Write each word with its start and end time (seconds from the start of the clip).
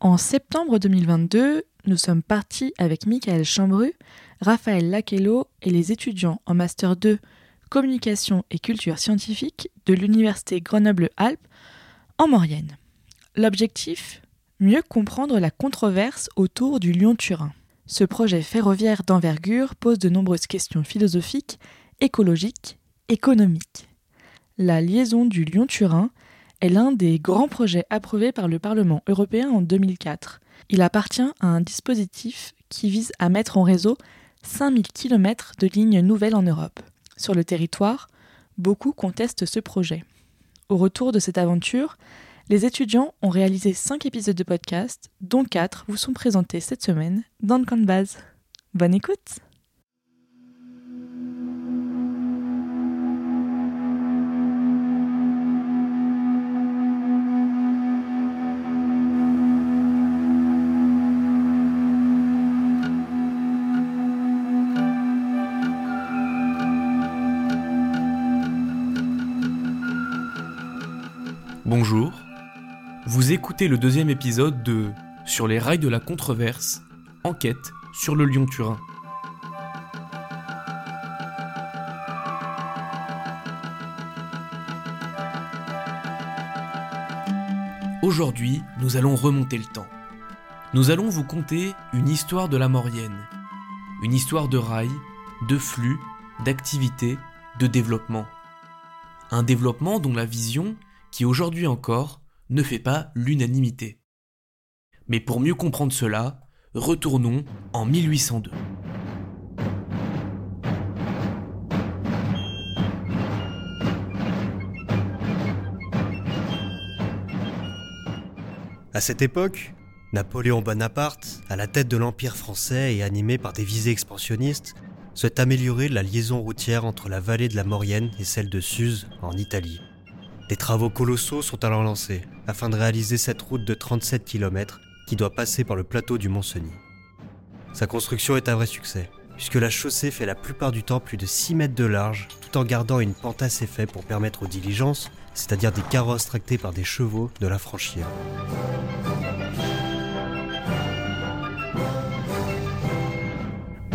En 0.00 0.16
septembre 0.16 0.78
2022, 0.78 1.64
nous 1.86 1.96
sommes 1.96 2.22
partis 2.22 2.72
avec 2.78 3.04
Michael 3.04 3.44
Chambru, 3.44 3.94
Raphaël 4.40 4.90
Laquello 4.90 5.48
et 5.60 5.70
les 5.70 5.90
étudiants 5.90 6.40
en 6.46 6.54
Master 6.54 6.94
2 6.94 7.18
Communication 7.68 8.44
et 8.52 8.60
Culture 8.60 9.00
Scientifique 9.00 9.70
de 9.86 9.94
l'Université 9.94 10.60
Grenoble-Alpes 10.60 11.44
en 12.16 12.28
Maurienne. 12.28 12.78
L'objectif? 13.34 14.22
Mieux 14.60 14.82
comprendre 14.88 15.40
la 15.40 15.50
controverse 15.50 16.30
autour 16.36 16.78
du 16.78 16.92
Lyon-Turin. 16.92 17.52
Ce 17.86 18.04
projet 18.04 18.42
ferroviaire 18.42 19.02
d'envergure 19.02 19.74
pose 19.74 19.98
de 19.98 20.08
nombreuses 20.08 20.46
questions 20.46 20.84
philosophiques, 20.84 21.58
écologiques, 21.98 22.78
économiques. 23.08 23.88
La 24.58 24.80
liaison 24.80 25.24
du 25.24 25.44
Lyon-Turin 25.44 26.10
est 26.60 26.68
l'un 26.68 26.92
des 26.92 27.18
grands 27.18 27.48
projets 27.48 27.84
approuvés 27.90 28.32
par 28.32 28.48
le 28.48 28.58
Parlement 28.58 29.02
européen 29.06 29.50
en 29.50 29.62
2004. 29.62 30.40
Il 30.70 30.82
appartient 30.82 31.30
à 31.40 31.46
un 31.46 31.60
dispositif 31.60 32.54
qui 32.68 32.90
vise 32.90 33.12
à 33.18 33.28
mettre 33.28 33.58
en 33.58 33.62
réseau 33.62 33.96
5000 34.42 34.88
km 34.88 35.52
de 35.58 35.66
lignes 35.68 36.00
nouvelles 36.00 36.34
en 36.34 36.42
Europe. 36.42 36.80
Sur 37.16 37.34
le 37.34 37.44
territoire, 37.44 38.08
beaucoup 38.56 38.92
contestent 38.92 39.46
ce 39.46 39.60
projet. 39.60 40.04
Au 40.68 40.76
retour 40.76 41.12
de 41.12 41.18
cette 41.18 41.38
aventure, 41.38 41.96
les 42.48 42.64
étudiants 42.64 43.14
ont 43.22 43.28
réalisé 43.28 43.72
5 43.72 44.06
épisodes 44.06 44.36
de 44.36 44.44
podcast, 44.44 45.10
dont 45.20 45.44
4 45.44 45.84
vous 45.88 45.96
sont 45.96 46.12
présentés 46.12 46.60
cette 46.60 46.82
semaine 46.82 47.24
dans 47.42 47.58
le 47.58 47.64
camp 47.64 47.76
de. 47.76 48.18
Bonne 48.74 48.94
écoute 48.94 49.40
Bonjour, 71.68 72.10
vous 73.04 73.32
écoutez 73.32 73.68
le 73.68 73.76
deuxième 73.76 74.08
épisode 74.08 74.62
de 74.62 74.90
Sur 75.26 75.46
les 75.46 75.58
rails 75.58 75.78
de 75.78 75.88
la 75.90 76.00
controverse, 76.00 76.80
enquête 77.24 77.74
sur 77.92 78.16
le 78.16 78.24
Lyon-Turin. 78.24 78.78
Aujourd'hui, 88.00 88.62
nous 88.80 88.96
allons 88.96 89.14
remonter 89.14 89.58
le 89.58 89.64
temps. 89.64 89.86
Nous 90.72 90.90
allons 90.90 91.10
vous 91.10 91.24
conter 91.24 91.74
une 91.92 92.08
histoire 92.08 92.48
de 92.48 92.56
la 92.56 92.70
Maurienne. 92.70 93.26
Une 94.02 94.14
histoire 94.14 94.48
de 94.48 94.56
rails, 94.56 94.88
de 95.46 95.58
flux, 95.58 95.98
d'activités, 96.46 97.18
de 97.58 97.66
développement. 97.66 98.24
Un 99.30 99.42
développement 99.42 99.98
dont 99.98 100.14
la 100.14 100.24
vision 100.24 100.74
qui 101.10 101.24
aujourd'hui 101.24 101.66
encore 101.66 102.22
ne 102.50 102.62
fait 102.62 102.78
pas 102.78 103.10
l'unanimité. 103.14 104.00
Mais 105.06 105.20
pour 105.20 105.40
mieux 105.40 105.54
comprendre 105.54 105.92
cela, 105.92 106.40
retournons 106.74 107.44
en 107.72 107.86
1802. 107.86 108.50
À 118.94 119.00
cette 119.00 119.22
époque, 119.22 119.74
Napoléon 120.12 120.60
Bonaparte, 120.60 121.42
à 121.48 121.54
la 121.54 121.66
tête 121.66 121.86
de 121.86 121.96
l'Empire 121.96 122.36
français 122.36 122.96
et 122.96 123.02
animé 123.02 123.38
par 123.38 123.52
des 123.52 123.62
visées 123.62 123.92
expansionnistes, 123.92 124.74
souhaite 125.14 125.38
améliorer 125.38 125.88
la 125.88 126.02
liaison 126.02 126.40
routière 126.40 126.84
entre 126.84 127.08
la 127.08 127.20
vallée 127.20 127.48
de 127.48 127.56
la 127.56 127.64
Maurienne 127.64 128.10
et 128.18 128.24
celle 128.24 128.48
de 128.48 128.60
Suse, 128.60 129.08
en 129.22 129.36
Italie. 129.36 129.80
Des 130.48 130.56
travaux 130.56 130.88
colossaux 130.88 131.42
sont 131.42 131.62
alors 131.62 131.82
lancés 131.82 132.22
afin 132.46 132.70
de 132.70 132.76
réaliser 132.76 133.18
cette 133.18 133.42
route 133.42 133.66
de 133.66 133.74
37 133.74 134.24
km 134.24 134.80
qui 135.06 135.14
doit 135.14 135.34
passer 135.34 135.62
par 135.62 135.76
le 135.76 135.84
plateau 135.84 136.16
du 136.16 136.30
Mont-Cenis. 136.30 136.72
Sa 137.74 137.86
construction 137.86 138.34
est 138.34 138.48
un 138.48 138.54
vrai 138.54 138.64
succès, 138.64 139.10
puisque 139.36 139.56
la 139.56 139.68
chaussée 139.68 140.10
fait 140.10 140.24
la 140.24 140.34
plupart 140.34 140.72
du 140.72 140.82
temps 140.82 141.00
plus 141.00 141.18
de 141.18 141.26
6 141.26 141.54
mètres 141.54 141.74
de 141.74 141.84
large, 141.84 142.28
tout 142.40 142.56
en 142.56 142.64
gardant 142.64 142.98
une 142.98 143.12
pente 143.12 143.42
assez 143.42 143.66
faible 143.66 143.92
pour 143.92 144.04
permettre 144.04 144.44
aux 144.44 144.46
diligences, 144.46 145.10
c'est-à-dire 145.34 145.70
des 145.70 145.82
carrosses 145.82 146.24
tractés 146.24 146.56
par 146.56 146.72
des 146.72 146.84
chevaux, 146.84 147.30
de 147.40 147.46
la 147.46 147.58
franchir. 147.58 148.06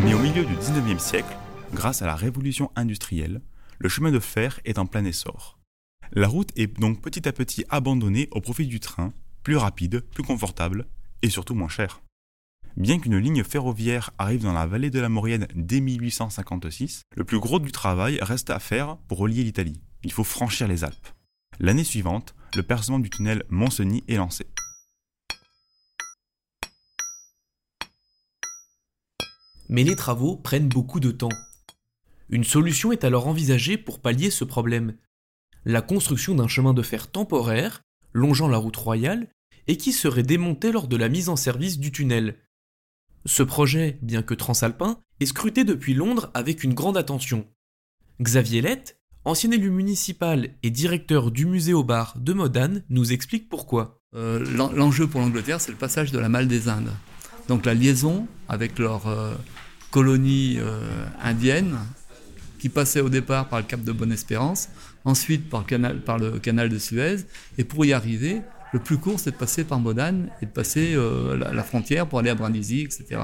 Mais 0.04 0.14
au 0.14 0.20
milieu 0.20 0.46
du 0.46 0.54
19e 0.56 1.00
siècle, 1.00 1.36
grâce 1.74 2.04
à 2.04 2.06
la 2.06 2.16
révolution 2.16 2.72
industrielle, 2.76 3.42
le 3.80 3.90
chemin 3.90 4.12
de 4.12 4.20
fer 4.20 4.60
est 4.66 4.78
en 4.78 4.86
plein 4.86 5.04
essor. 5.04 5.58
La 6.16 6.28
route 6.28 6.52
est 6.56 6.68
donc 6.80 7.02
petit 7.02 7.28
à 7.28 7.32
petit 7.34 7.66
abandonnée 7.70 8.28
au 8.30 8.40
profit 8.40 8.68
du 8.68 8.80
train, 8.80 9.14
plus 9.42 9.58
rapide, 9.58 10.02
plus 10.14 10.22
confortable 10.22 10.86
et 11.24 11.30
surtout 11.32 11.56
moins 11.56 11.70
cher. 11.70 12.04
Bien 12.78 13.00
qu'une 13.00 13.18
ligne 13.18 13.44
ferroviaire 13.44 14.12
arrive 14.20 14.44
dans 14.44 14.54
la 14.54 14.68
vallée 14.68 14.92
de 14.92 15.00
la 15.00 15.10
Maurienne 15.10 15.48
dès 15.56 15.80
1856, 15.80 17.02
le 17.16 17.24
plus 17.24 17.40
gros 17.40 17.58
du 17.58 17.72
travail 17.72 18.20
reste 18.22 18.52
à 18.52 18.60
faire 18.60 18.98
pour 19.08 19.18
relier 19.18 19.44
l'Italie. 19.44 19.82
Il 20.04 20.12
faut 20.12 20.24
franchir 20.24 20.68
les 20.68 20.84
Alpes. 20.84 21.08
L'année 21.60 21.84
suivante, 21.84 22.36
le 22.56 22.62
percement 22.62 23.00
du 23.00 23.10
tunnel 23.10 23.44
Mont-Cenis 23.50 24.04
est 24.08 24.18
lancé. 24.18 24.46
Mais 29.68 29.84
les 29.84 29.96
travaux 29.96 30.38
prennent 30.38 30.70
beaucoup 30.70 31.00
de 31.00 31.10
temps. 31.10 31.30
Une 32.30 32.44
solution 32.44 32.92
est 32.92 33.04
alors 33.04 33.28
envisagée 33.28 33.80
pour 33.80 34.00
pallier 34.00 34.30
ce 34.30 34.44
problème, 34.44 34.96
la 35.66 35.82
construction 35.82 36.36
d'un 36.36 36.48
chemin 36.48 36.74
de 36.74 36.82
fer 36.82 37.10
temporaire, 37.10 37.82
longeant 38.14 38.48
la 38.48 38.58
route 38.58 38.76
royale, 38.76 39.28
et 39.68 39.78
qui 39.78 39.94
serait 39.94 40.24
démonté 40.24 40.72
lors 40.72 40.88
de 40.88 40.98
la 40.98 41.10
mise 41.10 41.30
en 41.30 41.36
service 41.36 41.80
du 41.80 41.92
tunnel. 41.92 42.36
Ce 43.26 43.44
projet, 43.44 43.98
bien 44.02 44.22
que 44.22 44.34
transalpin, 44.34 45.00
est 45.20 45.26
scruté 45.26 45.64
depuis 45.64 45.94
Londres 45.94 46.30
avec 46.34 46.64
une 46.64 46.74
grande 46.74 46.98
attention. 46.98 47.48
Xavier 48.22 48.62
Lett, 48.62 49.00
ancien 49.26 49.52
élu 49.52 49.70
municipal 49.70 50.50
et 50.64 50.70
directeur 50.70 51.32
du 51.32 51.46
musée 51.46 51.74
au 51.74 51.84
bar 51.84 52.16
de 52.18 52.34
Modane, 52.34 52.84
nous 52.90 53.14
explique 53.14 53.48
pourquoi. 53.48 54.00
Euh, 54.16 54.44
L'enjeu 54.56 55.08
pour 55.08 55.22
l'Angleterre, 55.22 55.62
c'est 55.62 55.72
le 55.72 55.78
passage 55.78 56.12
de 56.12 56.20
la 56.20 56.30
malle 56.30 56.48
des 56.48 56.68
Indes. 56.68 56.94
Donc 57.48 57.66
la 57.66 57.74
liaison 57.74 58.28
avec 58.48 58.80
leur 58.80 59.08
euh, 59.08 59.34
colonie 59.92 60.58
euh, 60.60 61.06
indienne, 61.22 61.78
qui 62.64 62.70
passait 62.70 63.02
au 63.02 63.10
départ 63.10 63.50
par 63.50 63.60
le 63.60 63.66
cap 63.66 63.84
de 63.84 63.92
Bonne-Espérance, 63.92 64.70
ensuite 65.04 65.50
par 65.50 65.60
le, 65.60 65.66
canal, 65.66 66.00
par 66.00 66.18
le 66.18 66.40
canal 66.40 66.70
de 66.70 66.78
Suez, 66.78 67.18
et 67.58 67.66
pour 67.66 67.84
y 67.84 67.92
arriver, 67.92 68.40
le 68.72 68.80
plus 68.80 69.00
court, 69.00 69.20
c'est 69.20 69.32
de 69.32 69.36
passer 69.36 69.66
par 69.66 69.82
Modane 69.82 70.30
et 70.42 70.46
de 70.46 70.52
passer 70.52 70.94
euh, 70.96 71.36
la, 71.36 71.64
frontière 71.64 72.08
pour 72.08 72.20
aller 72.20 72.30
à 72.30 72.36
Brindisi, 72.36 72.80
etc. 72.80 73.20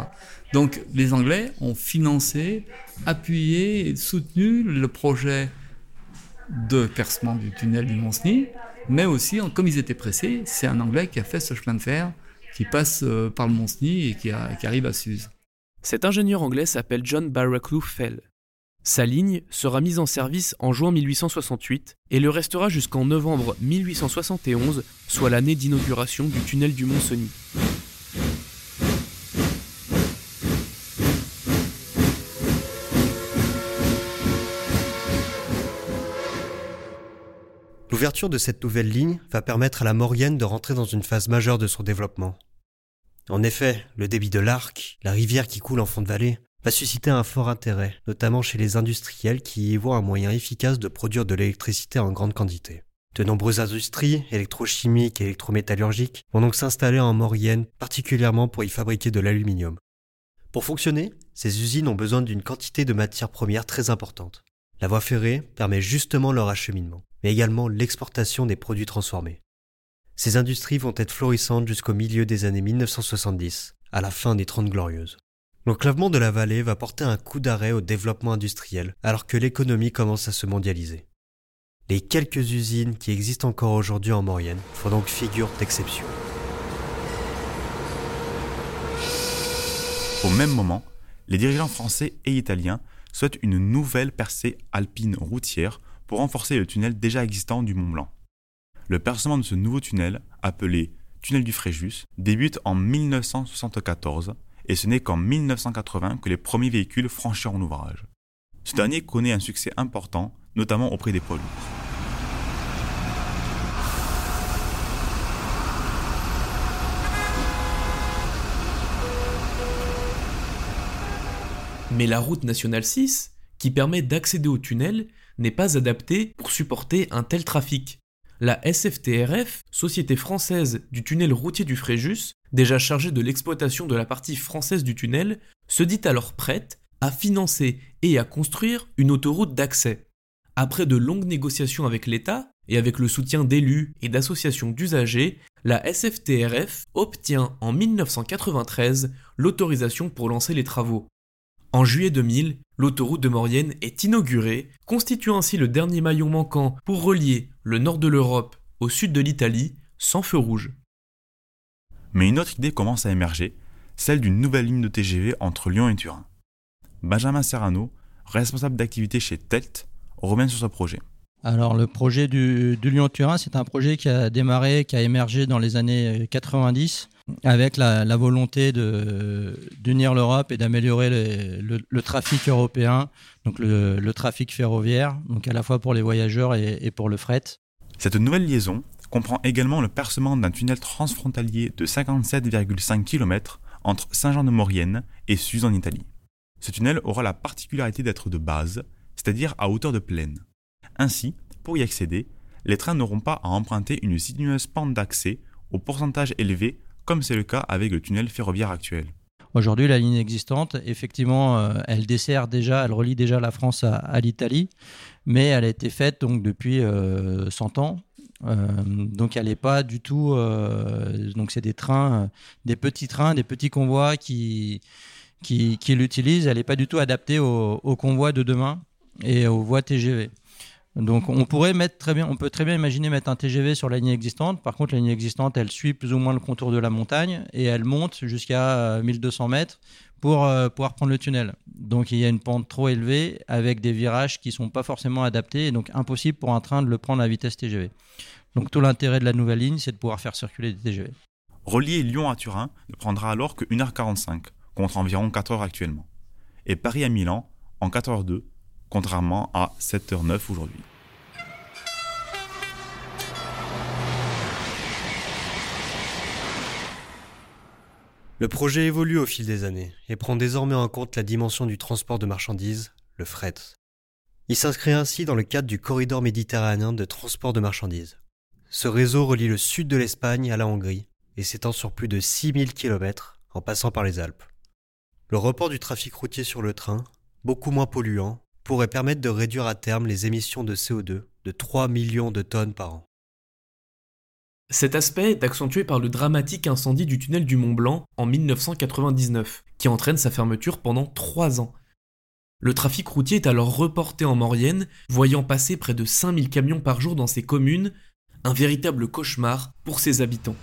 Donc 0.51 0.81
les 0.93 1.13
Anglais 1.13 1.53
ont 1.61 1.73
financé, 1.73 2.65
appuyé 3.05 3.87
et 3.87 3.95
soutenu 3.95 4.61
le 4.61 4.87
projet 4.89 5.47
de 6.69 6.85
percement 6.85 7.35
du 7.35 7.51
tunnel 7.51 7.85
du 7.85 7.93
Mont-Cenis, 7.93 8.47
mais 8.89 9.05
aussi, 9.05 9.39
comme 9.53 9.69
ils 9.69 9.77
étaient 9.77 9.93
pressés, 9.93 10.41
c'est 10.43 10.67
un 10.67 10.81
Anglais 10.81 11.07
qui 11.07 11.21
a 11.21 11.23
fait 11.23 11.39
ce 11.39 11.53
chemin 11.53 11.75
de 11.75 11.81
fer 11.81 12.11
qui 12.57 12.65
passe 12.65 13.03
euh, 13.03 13.29
par 13.29 13.47
le 13.47 13.53
Mont-Cenis 13.53 14.09
et 14.09 14.15
qui, 14.15 14.31
qui, 14.59 14.67
arrive 14.67 14.85
à 14.85 14.91
Suse. 14.91 15.29
Cet 15.81 16.03
ingénieur 16.03 16.41
anglais 16.41 16.65
s'appelle 16.65 17.05
John 17.05 17.29
Barraclough 17.29 17.85
Fell. 17.85 18.19
Sa 18.83 19.05
ligne 19.05 19.41
sera 19.49 19.81
mise 19.81 19.99
en 19.99 20.05
service 20.05 20.55
en 20.59 20.71
juin 20.71 20.91
1868 20.91 21.95
et 22.11 22.19
le 22.19 22.29
restera 22.29 22.69
jusqu'en 22.69 23.05
novembre 23.05 23.55
1871, 23.61 24.83
soit 25.07 25.29
l'année 25.29 25.55
d'inauguration 25.55 26.25
du 26.25 26.39
tunnel 26.39 26.73
du 26.73 26.85
Mont-Cenis. 26.85 27.29
L'ouverture 37.91 38.29
de 38.29 38.37
cette 38.37 38.63
nouvelle 38.63 38.89
ligne 38.89 39.19
va 39.29 39.41
permettre 39.41 39.81
à 39.81 39.85
la 39.85 39.93
Maurienne 39.93 40.37
de 40.37 40.45
rentrer 40.45 40.73
dans 40.73 40.85
une 40.85 41.03
phase 41.03 41.27
majeure 41.27 41.57
de 41.57 41.67
son 41.67 41.83
développement. 41.83 42.39
En 43.29 43.43
effet, 43.43 43.85
le 43.97 44.07
débit 44.07 44.29
de 44.29 44.39
l'Arc, 44.39 44.99
la 45.03 45.11
rivière 45.11 45.47
qui 45.47 45.59
coule 45.59 45.81
en 45.81 45.85
fond 45.85 46.01
de 46.01 46.07
vallée, 46.07 46.39
va 46.63 46.71
susciter 46.71 47.09
un 47.09 47.23
fort 47.23 47.49
intérêt, 47.49 47.95
notamment 48.07 48.41
chez 48.41 48.57
les 48.57 48.75
industriels 48.75 49.41
qui 49.41 49.73
y 49.73 49.77
voient 49.77 49.97
un 49.97 50.01
moyen 50.01 50.31
efficace 50.31 50.79
de 50.79 50.87
produire 50.87 51.25
de 51.25 51.35
l'électricité 51.35 51.99
en 51.99 52.11
grande 52.11 52.33
quantité. 52.33 52.83
De 53.15 53.23
nombreuses 53.23 53.59
industries, 53.59 54.23
électrochimiques 54.31 55.21
et 55.21 55.25
électrométallurgiques, 55.25 56.25
vont 56.31 56.41
donc 56.41 56.55
s'installer 56.55 56.99
en 56.99 57.13
Maurienne, 57.13 57.65
particulièrement 57.79 58.47
pour 58.47 58.63
y 58.63 58.69
fabriquer 58.69 59.09
de 59.09 59.19
l'aluminium. 59.19 59.77
Pour 60.51 60.65
fonctionner, 60.65 61.13
ces 61.33 61.61
usines 61.61 61.87
ont 61.87 61.95
besoin 61.95 62.21
d'une 62.21 62.43
quantité 62.43 62.85
de 62.85 62.93
matières 62.93 63.29
premières 63.29 63.65
très 63.65 63.89
importante. 63.89 64.43
La 64.81 64.87
voie 64.87 65.01
ferrée 65.01 65.41
permet 65.41 65.81
justement 65.81 66.31
leur 66.31 66.49
acheminement, 66.49 67.03
mais 67.23 67.31
également 67.31 67.67
l'exportation 67.67 68.45
des 68.45 68.55
produits 68.55 68.85
transformés. 68.85 69.41
Ces 70.15 70.37
industries 70.37 70.77
vont 70.77 70.93
être 70.97 71.11
florissantes 71.11 71.67
jusqu'au 71.67 71.93
milieu 71.93 72.25
des 72.25 72.45
années 72.45 72.61
1970, 72.61 73.75
à 73.91 74.01
la 74.01 74.11
fin 74.11 74.35
des 74.35 74.45
Trente 74.45 74.69
Glorieuses. 74.69 75.17
L'enclavement 75.65 76.09
de 76.09 76.17
la 76.17 76.31
vallée 76.31 76.61
va 76.61 76.75
porter 76.75 77.03
un 77.03 77.17
coup 77.17 77.39
d'arrêt 77.39 77.73
au 77.73 77.81
développement 77.81 78.31
industriel 78.31 78.95
alors 79.03 79.25
que 79.25 79.35
l'économie 79.35 79.91
commence 79.91 80.27
à 80.29 80.31
se 80.31 80.45
mondialiser. 80.45 81.05
Les 81.89 81.99
quelques 82.01 82.51
usines 82.51 82.95
qui 82.95 83.11
existent 83.11 83.49
encore 83.49 83.73
aujourd'hui 83.73 84.13
en 84.13 84.21
Maurienne 84.21 84.59
font 84.73 84.89
donc 84.89 85.07
figure 85.07 85.49
d'exception. 85.59 86.05
Au 90.23 90.29
même 90.29 90.51
moment, 90.51 90.83
les 91.27 91.37
dirigeants 91.37 91.67
français 91.67 92.13
et 92.25 92.37
italiens 92.37 92.79
souhaitent 93.11 93.39
une 93.41 93.57
nouvelle 93.57 94.11
percée 94.11 94.57
alpine 94.71 95.15
routière 95.15 95.81
pour 96.07 96.19
renforcer 96.19 96.57
le 96.57 96.65
tunnel 96.65 96.97
déjà 96.97 97.23
existant 97.23 97.63
du 97.63 97.73
Mont 97.73 97.89
Blanc. 97.89 98.11
Le 98.87 98.99
percement 98.99 99.37
de 99.37 99.43
ce 99.43 99.55
nouveau 99.55 99.79
tunnel, 99.79 100.21
appelé 100.41 100.93
tunnel 101.21 101.43
du 101.43 101.51
Fréjus, 101.51 102.05
débute 102.17 102.59
en 102.65 102.75
1974 102.75 104.35
et 104.69 104.75
ce 104.75 104.87
n'est 104.87 104.99
qu'en 104.99 105.17
1980 105.17 106.17
que 106.17 106.29
les 106.29 106.37
premiers 106.37 106.69
véhicules 106.69 107.09
franchiront 107.09 107.57
l'ouvrage. 107.57 108.05
Ce 108.63 108.75
dernier 108.75 109.01
connaît 109.01 109.31
un 109.31 109.39
succès 109.39 109.71
important, 109.77 110.35
notamment 110.55 110.93
auprès 110.93 111.11
des 111.11 111.19
poids. 111.19 111.39
Mais 121.91 122.05
la 122.05 122.19
route 122.19 122.43
nationale 122.43 122.83
6, 122.83 123.33
qui 123.57 123.71
permet 123.71 124.03
d'accéder 124.03 124.47
au 124.47 124.59
tunnel, 124.59 125.07
n'est 125.39 125.49
pas 125.49 125.77
adaptée 125.77 126.35
pour 126.37 126.51
supporter 126.51 127.07
un 127.09 127.23
tel 127.23 127.43
trafic. 127.43 127.98
La 128.41 128.61
SFTRF, 128.63 129.63
Société 129.69 130.15
française 130.15 130.81
du 130.91 131.03
tunnel 131.03 131.33
routier 131.33 131.65
du 131.65 131.75
Fréjus, 131.75 132.35
déjà 132.53 132.79
chargée 132.79 133.11
de 133.11 133.19
l'exploitation 133.19 133.85
de 133.85 133.95
la 133.95 134.05
partie 134.05 134.37
française 134.37 134.85
du 134.85 134.95
tunnel, 134.95 135.39
se 135.67 135.83
dit 135.83 135.99
alors 136.05 136.31
prête 136.31 136.79
à 137.01 137.11
financer 137.11 137.81
et 138.01 138.17
à 138.17 138.23
construire 138.23 138.87
une 138.95 139.11
autoroute 139.11 139.55
d'accès. 139.55 140.07
Après 140.55 140.85
de 140.85 140.95
longues 140.95 141.25
négociations 141.25 141.85
avec 141.85 142.07
l'État, 142.07 142.49
et 142.69 142.77
avec 142.77 142.99
le 142.99 143.09
soutien 143.09 143.43
d'élus 143.43 143.93
et 144.01 144.07
d'associations 144.07 144.69
d'usagers, 144.69 145.39
la 145.65 145.83
SFTRF 145.91 146.85
obtient 146.93 147.57
en 147.59 147.73
1993 147.73 149.11
l'autorisation 149.35 150.09
pour 150.09 150.29
lancer 150.29 150.53
les 150.53 150.63
travaux. 150.63 151.07
En 151.73 151.83
juillet 151.83 152.09
2000, 152.09 152.57
l'autoroute 152.79 153.21
de 153.21 153.29
Maurienne 153.29 153.75
est 153.81 154.05
inaugurée, 154.05 154.69
constituant 154.85 155.37
ainsi 155.37 155.57
le 155.57 155.67
dernier 155.67 155.99
maillon 155.99 156.29
manquant 156.29 156.77
pour 156.85 157.03
relier 157.03 157.49
le 157.61 157.77
nord 157.77 157.99
de 157.99 158.07
l'Europe 158.07 158.55
au 158.79 158.87
sud 158.87 159.11
de 159.11 159.19
l'Italie 159.19 159.75
sans 159.97 160.21
feu 160.21 160.37
rouge. 160.37 160.71
Mais 162.13 162.29
une 162.29 162.39
autre 162.39 162.57
idée 162.57 162.71
commence 162.71 163.05
à 163.05 163.11
émerger, 163.11 163.53
celle 163.97 164.21
d'une 164.21 164.39
nouvelle 164.39 164.65
ligne 164.65 164.81
de 164.81 164.87
TGV 164.87 165.35
entre 165.41 165.69
Lyon 165.69 165.89
et 165.89 165.95
Turin. 165.95 166.25
Benjamin 167.03 167.43
Serrano, 167.43 167.91
responsable 168.25 168.77
d'activité 168.77 169.19
chez 169.19 169.37
TELT, 169.37 169.87
revient 170.17 170.49
sur 170.49 170.59
ce 170.59 170.65
projet. 170.65 170.99
Alors 171.43 171.73
le 171.73 171.87
projet 171.87 172.27
du, 172.27 172.77
Lyon-Turin, 172.81 173.37
c'est 173.37 173.55
un 173.55 173.63
projet 173.63 173.95
qui 173.95 174.09
a 174.09 174.29
démarré, 174.29 174.83
qui 174.83 174.95
a 174.95 175.01
émergé 175.01 175.47
dans 175.47 175.59
les 175.59 175.77
années 175.77 176.27
90 176.29 177.09
avec 177.43 177.77
la, 177.77 178.17
volonté 178.17 178.73
d'unir 178.73 180.13
l'Europe 180.13 180.51
et 180.51 180.57
d'améliorer 180.57 181.09
le, 181.61 182.01
trafic 182.01 182.49
européen, 182.49 183.09
donc 183.45 183.59
le, 183.59 184.11
trafic 184.11 184.53
ferroviaire, 184.53 185.17
donc 185.29 185.47
à 185.47 185.53
la 185.53 185.63
fois 185.63 185.79
pour 185.79 185.93
les 185.93 186.01
voyageurs 186.01 186.55
et, 186.55 186.91
pour 186.91 187.07
le 187.07 187.15
fret. 187.15 187.41
Cette 187.97 188.15
nouvelle 188.15 188.45
liaison 188.45 188.83
comprend 189.09 189.39
également 189.43 189.81
le 189.81 189.87
percement 189.87 190.35
d'un 190.35 190.51
tunnel 190.51 190.79
transfrontalier 190.79 191.71
de 191.75 191.85
57,5 191.85 193.03
km 193.03 193.61
entre 193.83 194.07
Saint-Jean-de-Maurienne 194.11 195.03
et 195.27 195.37
Suse 195.37 195.65
en 195.65 195.73
Italie. 195.73 196.05
Ce 196.59 196.71
tunnel 196.71 196.99
aura 197.03 197.23
la 197.23 197.33
particularité 197.33 198.03
d'être 198.03 198.29
de 198.29 198.37
base, 198.37 198.83
c'est-à-dire 199.15 199.55
à 199.57 199.69
hauteur 199.69 199.93
de 199.93 199.99
plaine. 199.99 200.39
Ainsi, 200.99 201.33
pour 201.63 201.77
y 201.77 201.81
accéder, 201.81 202.27
les 202.65 202.75
trains 202.75 202.93
n'auront 202.93 203.21
pas 203.21 203.39
à 203.41 203.47
emprunter 203.47 203.99
une 204.03 204.19
sinueuse 204.19 204.67
pente 204.67 204.93
d'accès 204.93 205.39
au 205.71 205.79
pourcentage 205.79 206.33
élevé 206.37 206.77
comme 207.05 207.23
c'est 207.23 207.35
le 207.35 207.43
cas 207.43 207.61
avec 207.61 207.91
le 207.91 208.01
tunnel 208.01 208.27
ferroviaire 208.27 208.69
actuel. 208.69 209.05
Aujourd'hui, 209.53 209.87
la 209.87 209.97
ligne 209.97 210.17
existante, 210.17 210.75
effectivement, 210.85 211.57
euh, 211.57 211.81
elle 211.87 212.05
dessert 212.05 212.49
déjà, 212.49 212.85
elle 212.85 212.91
relie 212.91 213.15
déjà 213.15 213.39
la 213.39 213.49
France 213.49 213.83
à, 213.83 214.19
l'Italie, 214.19 214.69
mais 215.25 215.45
elle 215.45 215.63
a 215.63 215.69
été 215.69 215.89
faite 215.89 216.21
donc 216.21 216.43
depuis 216.43 216.79
100 216.79 216.83
euh, 216.83 217.49
ans. 217.81 217.99
Euh, 218.45 218.55
donc 218.85 219.37
elle 219.37 219.45
n'est 219.45 219.55
pas 219.55 219.81
du 219.81 220.01
tout. 220.01 220.35
donc 221.35 221.51
c'est 221.51 221.61
des 221.61 221.73
trains, 221.73 222.29
des 222.65 222.75
petits 222.75 223.07
trains, 223.07 223.33
des 223.33 223.43
petits 223.43 223.69
convois 223.69 224.17
qui 224.17 224.81
qui, 225.41 225.79
l'utilisent. 225.95 226.45
Elle 226.45 226.57
n'est 226.57 226.63
pas 226.63 226.75
du 226.75 226.87
tout 226.87 226.99
adaptée 226.99 227.39
aux 227.39 227.95
convois 227.95 228.33
de 228.33 228.43
demain 228.43 228.81
et 229.23 229.47
aux 229.47 229.63
voies 229.63 229.81
TGV. 229.81 230.29
Donc 230.99 231.29
on 231.29 231.45
pourrait 231.45 231.73
mettre 231.73 231.97
très 231.97 232.13
bien, 232.13 232.27
on 232.29 232.35
peut 232.35 232.49
très 232.49 232.65
bien 232.65 232.75
imaginer 232.75 233.09
mettre 233.09 233.29
un 233.29 233.35
TGV 233.37 233.73
sur 233.73 233.89
la 233.89 233.99
ligne 233.99 234.09
existante. 234.09 234.61
Par 234.61 234.75
contre, 234.75 234.93
la 234.93 234.99
ligne 234.99 235.09
existante, 235.09 235.55
elle 235.55 235.71
suit 235.71 235.93
plus 235.93 236.11
ou 236.11 236.19
moins 236.19 236.33
le 236.33 236.41
contour 236.41 236.71
de 236.71 236.77
la 236.77 236.89
montagne 236.89 237.45
et 237.53 237.63
elle 237.63 237.85
monte 237.85 238.25
jusqu'à 238.25 238.99
1200 239.01 239.45
euh, 239.45 239.47
mètres 239.47 239.79
pour 240.19 240.43
euh, 240.43 240.67
pouvoir 240.67 240.95
prendre 240.95 241.11
le 241.11 241.17
tunnel. 241.17 241.53
Donc 241.67 242.11
il 242.11 242.17
y 242.17 242.25
a 242.25 242.27
une 242.27 242.41
pente 242.41 242.67
trop 242.67 242.89
élevée 242.89 243.39
avec 243.47 243.79
des 243.79 243.93
virages 243.93 244.41
qui 244.41 244.51
sont 244.51 244.69
pas 244.69 244.83
forcément 244.83 245.23
adaptés 245.23 245.67
et 245.67 245.71
donc 245.71 245.89
impossible 245.93 246.37
pour 246.37 246.53
un 246.53 246.59
train 246.59 246.81
de 246.81 246.87
le 246.87 246.97
prendre 246.97 247.23
à 247.23 247.27
vitesse 247.29 247.55
TGV. 247.55 247.91
Donc 248.55 248.69
tout 248.69 248.81
l'intérêt 248.81 249.19
de 249.19 249.25
la 249.25 249.33
nouvelle 249.33 249.59
ligne, 249.59 249.77
c'est 249.77 249.93
de 249.93 249.97
pouvoir 249.97 250.19
faire 250.19 250.35
circuler 250.35 250.73
des 250.73 250.81
TGV. 250.81 251.11
Relier 251.65 252.03
Lyon 252.03 252.29
à 252.29 252.35
Turin 252.35 252.71
ne 252.89 252.95
prendra 252.95 253.31
alors 253.31 253.55
que 253.55 253.63
1h45 253.65 254.47
contre 254.75 254.97
environ 254.97 255.29
4 255.31 255.53
h 255.53 255.61
actuellement. 255.61 256.07
Et 256.65 256.75
Paris 256.75 257.05
à 257.05 257.09
Milan 257.09 257.49
en 257.79 257.87
4h02 257.87 258.41
contrairement 258.89 259.49
à 259.53 259.71
7h09 259.79 260.39
aujourd'hui. 260.49 260.81
Le 268.39 268.47
projet 268.47 268.85
évolue 268.85 269.17
au 269.17 269.25
fil 269.25 269.45
des 269.45 269.65
années 269.65 269.93
et 270.07 270.15
prend 270.15 270.37
désormais 270.37 270.73
en 270.73 270.87
compte 270.87 271.17
la 271.17 271.23
dimension 271.23 271.65
du 271.65 271.77
transport 271.77 272.19
de 272.19 272.25
marchandises, 272.25 272.93
le 273.17 273.25
fret. 273.25 273.53
Il 274.47 274.55
s'inscrit 274.55 274.93
ainsi 274.93 275.25
dans 275.25 275.35
le 275.35 275.43
cadre 275.43 275.67
du 275.67 275.77
corridor 275.77 276.21
méditerranéen 276.21 276.93
de 276.93 277.03
transport 277.03 277.51
de 277.51 277.59
marchandises. 277.59 278.17
Ce 278.69 278.87
réseau 278.87 279.25
relie 279.25 279.49
le 279.49 279.57
sud 279.57 279.89
de 279.89 279.97
l'Espagne 279.97 280.53
à 280.53 280.57
la 280.57 280.67
Hongrie 280.67 281.05
et 281.35 281.43
s'étend 281.43 281.73
sur 281.73 281.91
plus 281.91 282.07
de 282.07 282.21
6000 282.21 282.73
km 282.73 283.41
en 283.53 283.59
passant 283.59 283.91
par 283.91 284.05
les 284.05 284.19
Alpes. 284.19 284.43
Le 285.27 285.37
report 285.37 285.67
du 285.67 285.79
trafic 285.79 286.13
routier 286.13 286.45
sur 286.45 286.61
le 286.61 286.73
train, 286.73 287.03
beaucoup 287.43 287.71
moins 287.71 287.87
polluant, 287.87 288.41
pourrait 288.63 288.87
permettre 288.87 289.19
de 289.19 289.27
réduire 289.27 289.67
à 289.67 289.75
terme 289.75 290.07
les 290.07 290.27
émissions 290.27 290.63
de 290.63 290.75
CO2 290.75 291.23
de 291.43 291.51
3 291.51 291.89
millions 291.89 292.31
de 292.31 292.41
tonnes 292.41 292.73
par 292.73 292.93
an. 292.93 293.08
Cet 294.71 294.93
aspect 294.93 295.31
est 295.31 295.43
accentué 295.43 295.83
par 295.83 295.97
le 295.97 296.09
dramatique 296.09 296.67
incendie 296.67 297.07
du 297.07 297.17
tunnel 297.17 297.43
du 297.43 297.57
Mont 297.57 297.73
Blanc 297.73 298.05
en 298.17 298.27
1999, 298.27 299.63
qui 299.79 299.87
entraîne 299.87 300.17
sa 300.17 300.29
fermeture 300.29 300.77
pendant 300.77 301.07
3 301.07 301.59
ans. 301.59 301.73
Le 302.59 302.75
trafic 302.75 303.07
routier 303.07 303.37
est 303.37 303.47
alors 303.47 303.75
reporté 303.75 304.25
en 304.25 304.35
Maurienne, 304.35 304.87
voyant 305.09 305.43
passer 305.43 305.75
près 305.75 305.95
de 305.95 306.05
5000 306.05 306.51
camions 306.51 306.81
par 306.81 307.01
jour 307.01 307.15
dans 307.15 307.25
ces 307.25 307.41
communes, 307.41 307.93
un 308.43 308.53
véritable 308.53 309.07
cauchemar 309.07 309.73
pour 309.83 309.99
ses 309.99 310.21
habitants. 310.21 310.55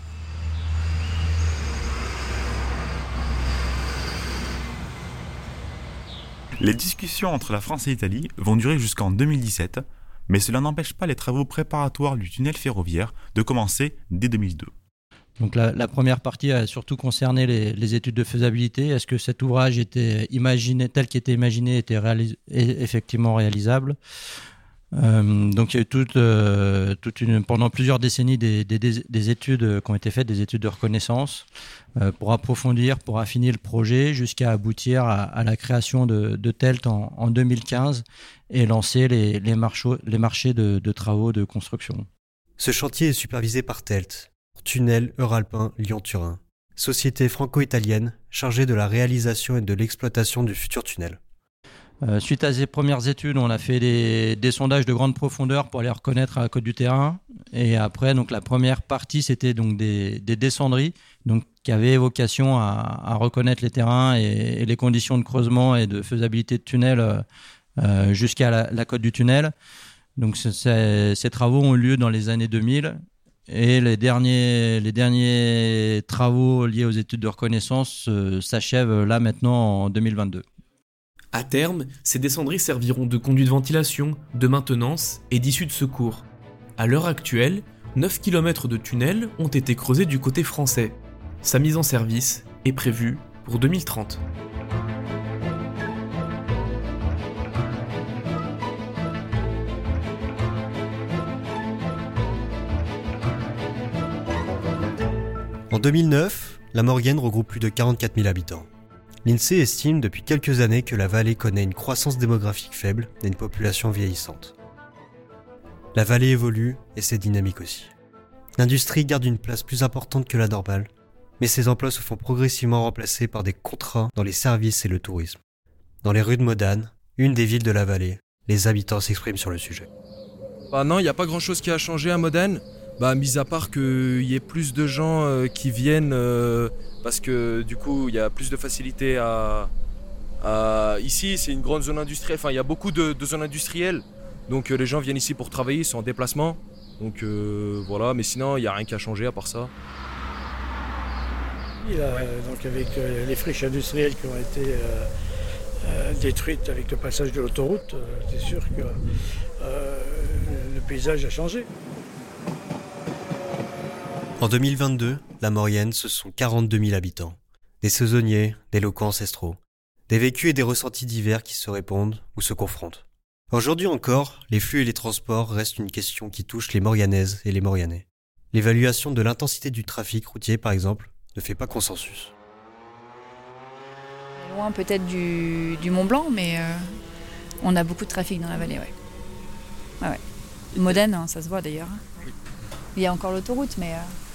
Les 6.60 6.75
discussions 6.75 7.34
entre 7.34 7.52
la 7.52 7.60
France 7.60 7.88
et 7.88 7.90
l'Italie 7.90 8.28
vont 8.36 8.54
durer 8.54 8.78
jusqu'en 8.78 9.10
2017, 9.10 9.80
mais 10.28 10.40
cela 10.40 10.61
n'empêche 10.61 10.92
pas 10.92 11.06
les 11.06 11.14
travaux 11.14 11.45
préparatoires 11.45 12.16
du 12.16 12.30
tunnel 12.30 12.56
ferroviaire 12.56 13.14
de 13.35 13.42
commencer 13.42 13.97
dès 14.11 14.28
2002. 14.28 14.66
Donc 15.40 15.54
la, 15.54 15.88
première 15.88 16.21
partie 16.21 16.50
a 16.50 16.66
surtout 16.66 16.97
concerné 16.97 17.47
les, 17.47 17.95
études 17.95 18.14
de 18.14 18.25
faisabilité. 18.25 18.88
Est-ce 18.88 19.06
que 19.06 19.18
cet 19.18 19.42
ouvrage 19.42 19.78
était 19.78 20.26
imaginé 20.30 20.88
tel 20.88 21.06
qu'il 21.06 21.18
était 21.18 21.35
imaginé 21.35 21.76
était 21.76 22.00
effectivement 22.50 23.35
réalisable? 23.35 23.97
Euh, 24.95 25.50
donc 25.50 25.75
il 25.75 25.78
y 25.78 25.81
a 25.81 25.83
eu 25.83 25.87
toute, 25.87 26.16
euh, 26.16 26.95
une, 27.21 27.45
pendant 27.45 27.71
plusieurs 27.71 27.99
décennies 27.99 28.38
des, 28.38 28.64
des, 28.64 29.31
études 29.31 29.81
qui 29.81 29.90
ont 29.90 29.95
été 29.95 30.11
faites, 30.11 30.28
des 30.28 30.40
études 30.40 30.62
de 30.62 30.69
reconnaissance, 30.69 31.47
euh, 32.00 32.12
pour 32.12 32.33
approfondir, 32.33 32.99
pour 32.99 33.19
affiner 33.19 33.50
le 33.50 33.59
projet, 33.59 34.14
jusqu'à 34.14 34.52
aboutir 34.52 35.05
à, 35.05 35.43
la 35.43 35.57
création 35.57 36.07
de, 36.07 36.50
TELT 36.52 36.87
en, 36.87 37.12
en, 37.16 37.31
2015 37.31 38.05
et 38.50 38.66
lancer 38.66 39.09
les, 39.09 39.40
marchés 39.57 40.55
de, 40.55 40.78
de, 40.78 40.93
travaux 40.93 41.33
de 41.33 41.45
construction. 41.45 42.07
Ce 42.57 42.71
chantier 42.71 43.09
est 43.09 43.12
supervisé 43.12 43.62
par 43.62 43.83
TELT, 43.83 44.31
Tunnel 44.64 45.12
Euralpin 45.19 45.73
Lyon-Turin, 45.78 46.38
société 46.76 47.28
franco-italienne 47.28 48.12
chargée 48.31 48.66
de 48.66 48.75
la 48.75 48.87
réalisation 48.87 49.57
et 49.57 49.62
de 49.62 49.75
l'exploitation 49.75 50.45
du 50.45 50.55
futur 50.55 50.85
tunnel. 50.85 51.19
Euh, 52.02 52.20
suite 52.20 52.44
à 52.44 52.52
ces 52.52 52.66
premières 52.66 53.08
études, 53.08 53.38
on 53.38 53.48
a 53.48 53.58
fait 53.58 53.80
des, 53.80 54.50
sondages 54.50 54.84
de 54.84 54.92
grande 54.92 55.14
profondeur 55.14 55.70
pour 55.70 55.80
aller 55.80 55.90
reconnaître 55.90 56.36
à 56.38 56.42
la 56.42 56.48
côte 56.48 56.64
du 56.64 56.74
terrain. 56.74 57.18
Et 57.52 57.76
après, 57.76 58.12
donc 58.14 58.30
la 58.30 58.40
première 58.40 58.82
partie, 58.82 59.22
c'était 59.22 59.54
donc 59.54 59.76
des, 59.78 60.20
descendries, 60.20 60.92
donc 61.24 61.44
qui 61.62 61.72
avaient 61.72 61.96
vocation 61.96 62.58
à, 62.58 63.16
reconnaître 63.18 63.62
les 63.62 63.70
terrains 63.70 64.16
et, 64.16 64.66
les 64.66 64.76
conditions 64.76 65.16
de 65.16 65.24
creusement 65.24 65.74
et 65.74 65.86
de 65.86 66.02
faisabilité 66.02 66.58
de 66.58 66.62
tunnel 66.62 67.00
euh, 67.00 67.22
euh, 67.78 68.12
jusqu'à 68.12 68.50
la, 68.50 68.84
côte 68.84 69.00
du 69.00 69.12
tunnel. 69.12 69.52
Donc 70.18 70.36
ces 70.36 71.30
travaux 71.30 71.62
ont 71.62 71.74
eu 71.74 71.78
lieu 71.78 71.96
dans 71.96 72.08
les 72.08 72.28
années 72.28 72.48
2000 72.48 72.98
et 73.48 73.80
les 73.80 73.96
derniers, 73.96 74.80
les 74.80 74.92
derniers 74.92 76.02
travaux 76.08 76.66
liés 76.66 76.84
aux 76.84 76.90
études 76.90 77.20
de 77.20 77.28
reconnaissance 77.28 78.08
s'achèvent 78.40 79.04
là 79.04 79.20
maintenant 79.20 79.84
en 79.84 79.90
2022. 79.90 80.42
À 81.37 81.45
terme, 81.45 81.85
ces 82.02 82.19
descendries 82.19 82.59
serviront 82.59 83.05
de 83.05 83.19
conduit 83.19 83.45
de 83.45 83.50
ventilation, 83.50 84.16
de 84.33 84.49
maintenance 84.49 85.21
et 85.31 85.38
d'issue 85.38 85.66
de 85.66 85.71
secours. 85.71 86.25
À 86.78 86.87
l'heure 86.87 87.05
actuelle, 87.05 87.62
9 87.95 88.23
km 88.23 88.69
de 88.69 88.78
tunnels 88.78 89.28
ont 89.38 89.49
été 89.49 89.75
creusés 89.75 90.07
du 90.07 90.19
côté 90.19 90.43
français. 90.43 90.95
Sa 91.43 91.59
mise 91.59 91.76
en 91.76 91.83
service 91.83 92.45
est 92.64 92.73
prévue 92.73 93.19
pour 93.45 93.59
2030. 93.59 94.19
En 105.71 105.78
2009, 105.78 106.61
la 106.73 106.83
Maurienne 106.83 107.19
regroupe 107.19 107.49
plus 107.49 107.61
de 107.61 107.69
44 107.69 108.14
000 108.14 108.26
habitants. 108.26 108.64
L'INSEE 109.26 109.59
estime 109.59 110.00
depuis 110.00 110.23
quelques 110.23 110.61
années 110.61 110.83
que 110.83 110.95
la 110.95 111.09
vallée 111.09 111.35
connaît 111.35 111.64
une 111.64 111.75
croissance 111.75 112.16
démographique 112.16 112.75
faible 112.75 113.09
et 113.25 113.26
une 113.26 113.35
population 113.35 113.90
vieillissante. 113.90 114.54
La 115.97 116.04
vallée 116.04 116.28
évolue 116.28 116.76
et 116.95 117.00
c'est 117.00 117.18
dynamique 117.18 117.61
aussi. 117.61 117.87
L'industrie 118.56 119.04
garde 119.04 119.25
une 119.25 119.38
place 119.38 119.64
plus 119.64 119.83
importante 119.83 120.28
que 120.28 120.38
la 120.38 120.47
normale, 120.47 120.87
mais 121.40 121.49
ces 121.49 121.66
emplois 121.66 121.90
se 121.90 122.00
font 122.00 122.16
progressivement 122.16 122.85
remplacer 122.85 123.26
par 123.26 123.42
des 123.42 123.52
contrats 123.52 124.11
dans 124.14 124.23
les 124.23 124.30
services 124.30 124.85
et 124.85 124.88
le 124.88 125.00
tourisme. 125.00 125.40
Dans 126.04 126.12
les 126.12 126.23
rues 126.23 126.37
de 126.37 126.45
Modane, 126.45 126.92
une 127.18 127.35
des 127.35 127.47
villes 127.47 127.64
de 127.64 127.73
la 127.73 127.85
vallée, 127.85 128.21
les 128.47 128.68
habitants 128.68 129.00
s'expriment 129.00 129.37
sur 129.37 129.50
le 129.50 129.59
sujet. 129.59 129.88
Bah 130.71 130.85
non, 130.85 131.00
il 131.00 131.02
n'y 131.02 131.09
a 131.09 131.14
pas 131.14 131.26
grand 131.26 131.40
chose 131.40 131.61
qui 131.61 131.73
a 131.73 131.78
changé 131.78 132.12
à 132.12 132.18
Modane. 132.18 132.61
Bah, 133.00 133.14
mis 133.14 133.38
à 133.38 133.45
part 133.45 133.71
qu'il 133.71 134.23
y 134.23 134.37
ait 134.37 134.40
plus 134.40 134.73
de 134.73 134.87
gens 134.87 135.25
euh, 135.25 135.49
qui 135.49 135.71
viennent 135.71 136.14
euh, 136.14 136.71
parce 137.06 137.20
que 137.20 137.62
du 137.62 137.76
coup, 137.76 138.08
il 138.08 138.16
y 138.16 138.18
a 138.18 138.30
plus 138.30 138.50
de 138.50 138.56
facilité 138.56 139.16
à. 139.16 139.68
Ici, 141.00 141.38
c'est 141.38 141.52
une 141.52 141.60
grande 141.60 141.82
zone 141.84 141.98
industrielle. 141.98 142.36
Enfin, 142.36 142.50
il 142.50 142.56
y 142.56 142.58
a 142.58 142.64
beaucoup 142.64 142.90
de, 142.90 143.14
zones 143.25 143.44
industrielles. 143.44 144.02
Donc, 144.50 144.72
euh, 144.72 144.75
les 144.75 144.86
gens 144.86 144.98
viennent 144.98 145.16
ici 145.16 145.32
pour 145.32 145.48
travailler, 145.48 145.82
ils 145.82 145.84
sont 145.84 145.98
en 145.98 146.02
déplacement. 146.02 146.56
Donc, 147.00 147.22
voilà. 147.86 148.12
Mais 148.12 148.25
sinon, 148.25 148.56
il 148.56 148.62
n'y 148.62 148.66
a 148.66 148.72
rien 148.72 148.84
qui 148.84 148.96
a 148.96 148.98
changé 148.98 149.25
à 149.25 149.30
part 149.30 149.46
ça. 149.46 149.68
donc, 151.88 152.66
avec 152.66 152.88
les 153.28 153.36
friches 153.36 153.62
industrielles 153.62 154.16
qui 154.16 154.26
ont 154.26 154.40
été. 154.46 154.75
détruites 156.20 156.68
avec 156.68 156.90
le 156.90 156.96
passage 156.96 157.30
de 157.30 157.40
l'autoroute, 157.40 157.94
c'est 158.28 158.40
sûr 158.40 158.62
que 158.76 158.82
le 159.62 160.80
paysage 160.88 161.25
a 161.25 161.30
changé. 161.30 161.64
En 164.43 164.49
2022, 164.49 165.19
la 165.40 165.49
Maurienne, 165.49 165.95
ce 165.95 166.09
sont 166.09 166.31
42 166.31 166.78
000 166.78 166.95
habitants. 166.95 167.38
Des 167.83 167.88
saisonniers, 167.88 168.55
des 168.71 168.81
locaux 168.81 169.07
ancestraux. 169.07 169.57
Des 170.11 170.19
vécus 170.19 170.50
et 170.50 170.52
des 170.52 170.62
ressentis 170.62 171.07
divers 171.07 171.43
qui 171.43 171.55
se 171.55 171.71
répondent 171.71 172.23
ou 172.37 172.43
se 172.43 172.52
confrontent. 172.52 173.07
Aujourd'hui 173.50 173.87
encore, 173.87 174.40
les 174.50 174.61
flux 174.61 174.83
et 174.83 174.85
les 174.85 174.93
transports 174.93 175.49
restent 175.49 175.78
une 175.78 175.90
question 175.90 176.28
qui 176.28 176.45
touche 176.45 176.75
les 176.75 176.81
Maurianaises 176.81 177.40
et 177.47 177.52
les 177.52 177.62
Maurianais. 177.62 178.09
L'évaluation 178.52 179.11
de 179.11 179.23
l'intensité 179.23 179.71
du 179.71 179.85
trafic 179.85 180.26
routier, 180.26 180.59
par 180.59 180.73
exemple, 180.73 181.11
ne 181.35 181.40
fait 181.40 181.55
pas 181.55 181.66
consensus. 181.66 182.31
Loin 184.55 184.71
peut-être 184.71 185.07
du, 185.07 185.90
Mont 185.90 186.05
Blanc, 186.05 186.26
mais 186.31 186.59
euh, 186.59 186.75
on 187.62 187.75
a 187.75 187.85
beaucoup 187.85 188.05
de 188.05 188.11
trafic 188.11 188.43
dans 188.43 188.50
la 188.50 188.59
vallée, 188.59 188.78
ouais. 188.78 190.09
ouais, 190.09 190.21
Modène, 190.76 191.14
hein, 191.14 191.26
ça 191.26 191.40
se 191.40 191.49
voit 191.49 191.62
d'ailleurs. 191.62 191.88
Il 192.99 193.02
y 193.02 193.07
a 193.07 193.12
encore 193.14 193.33
l'autoroute, 193.33 193.78
mais... 193.78 193.95
Euh, 193.95 194.25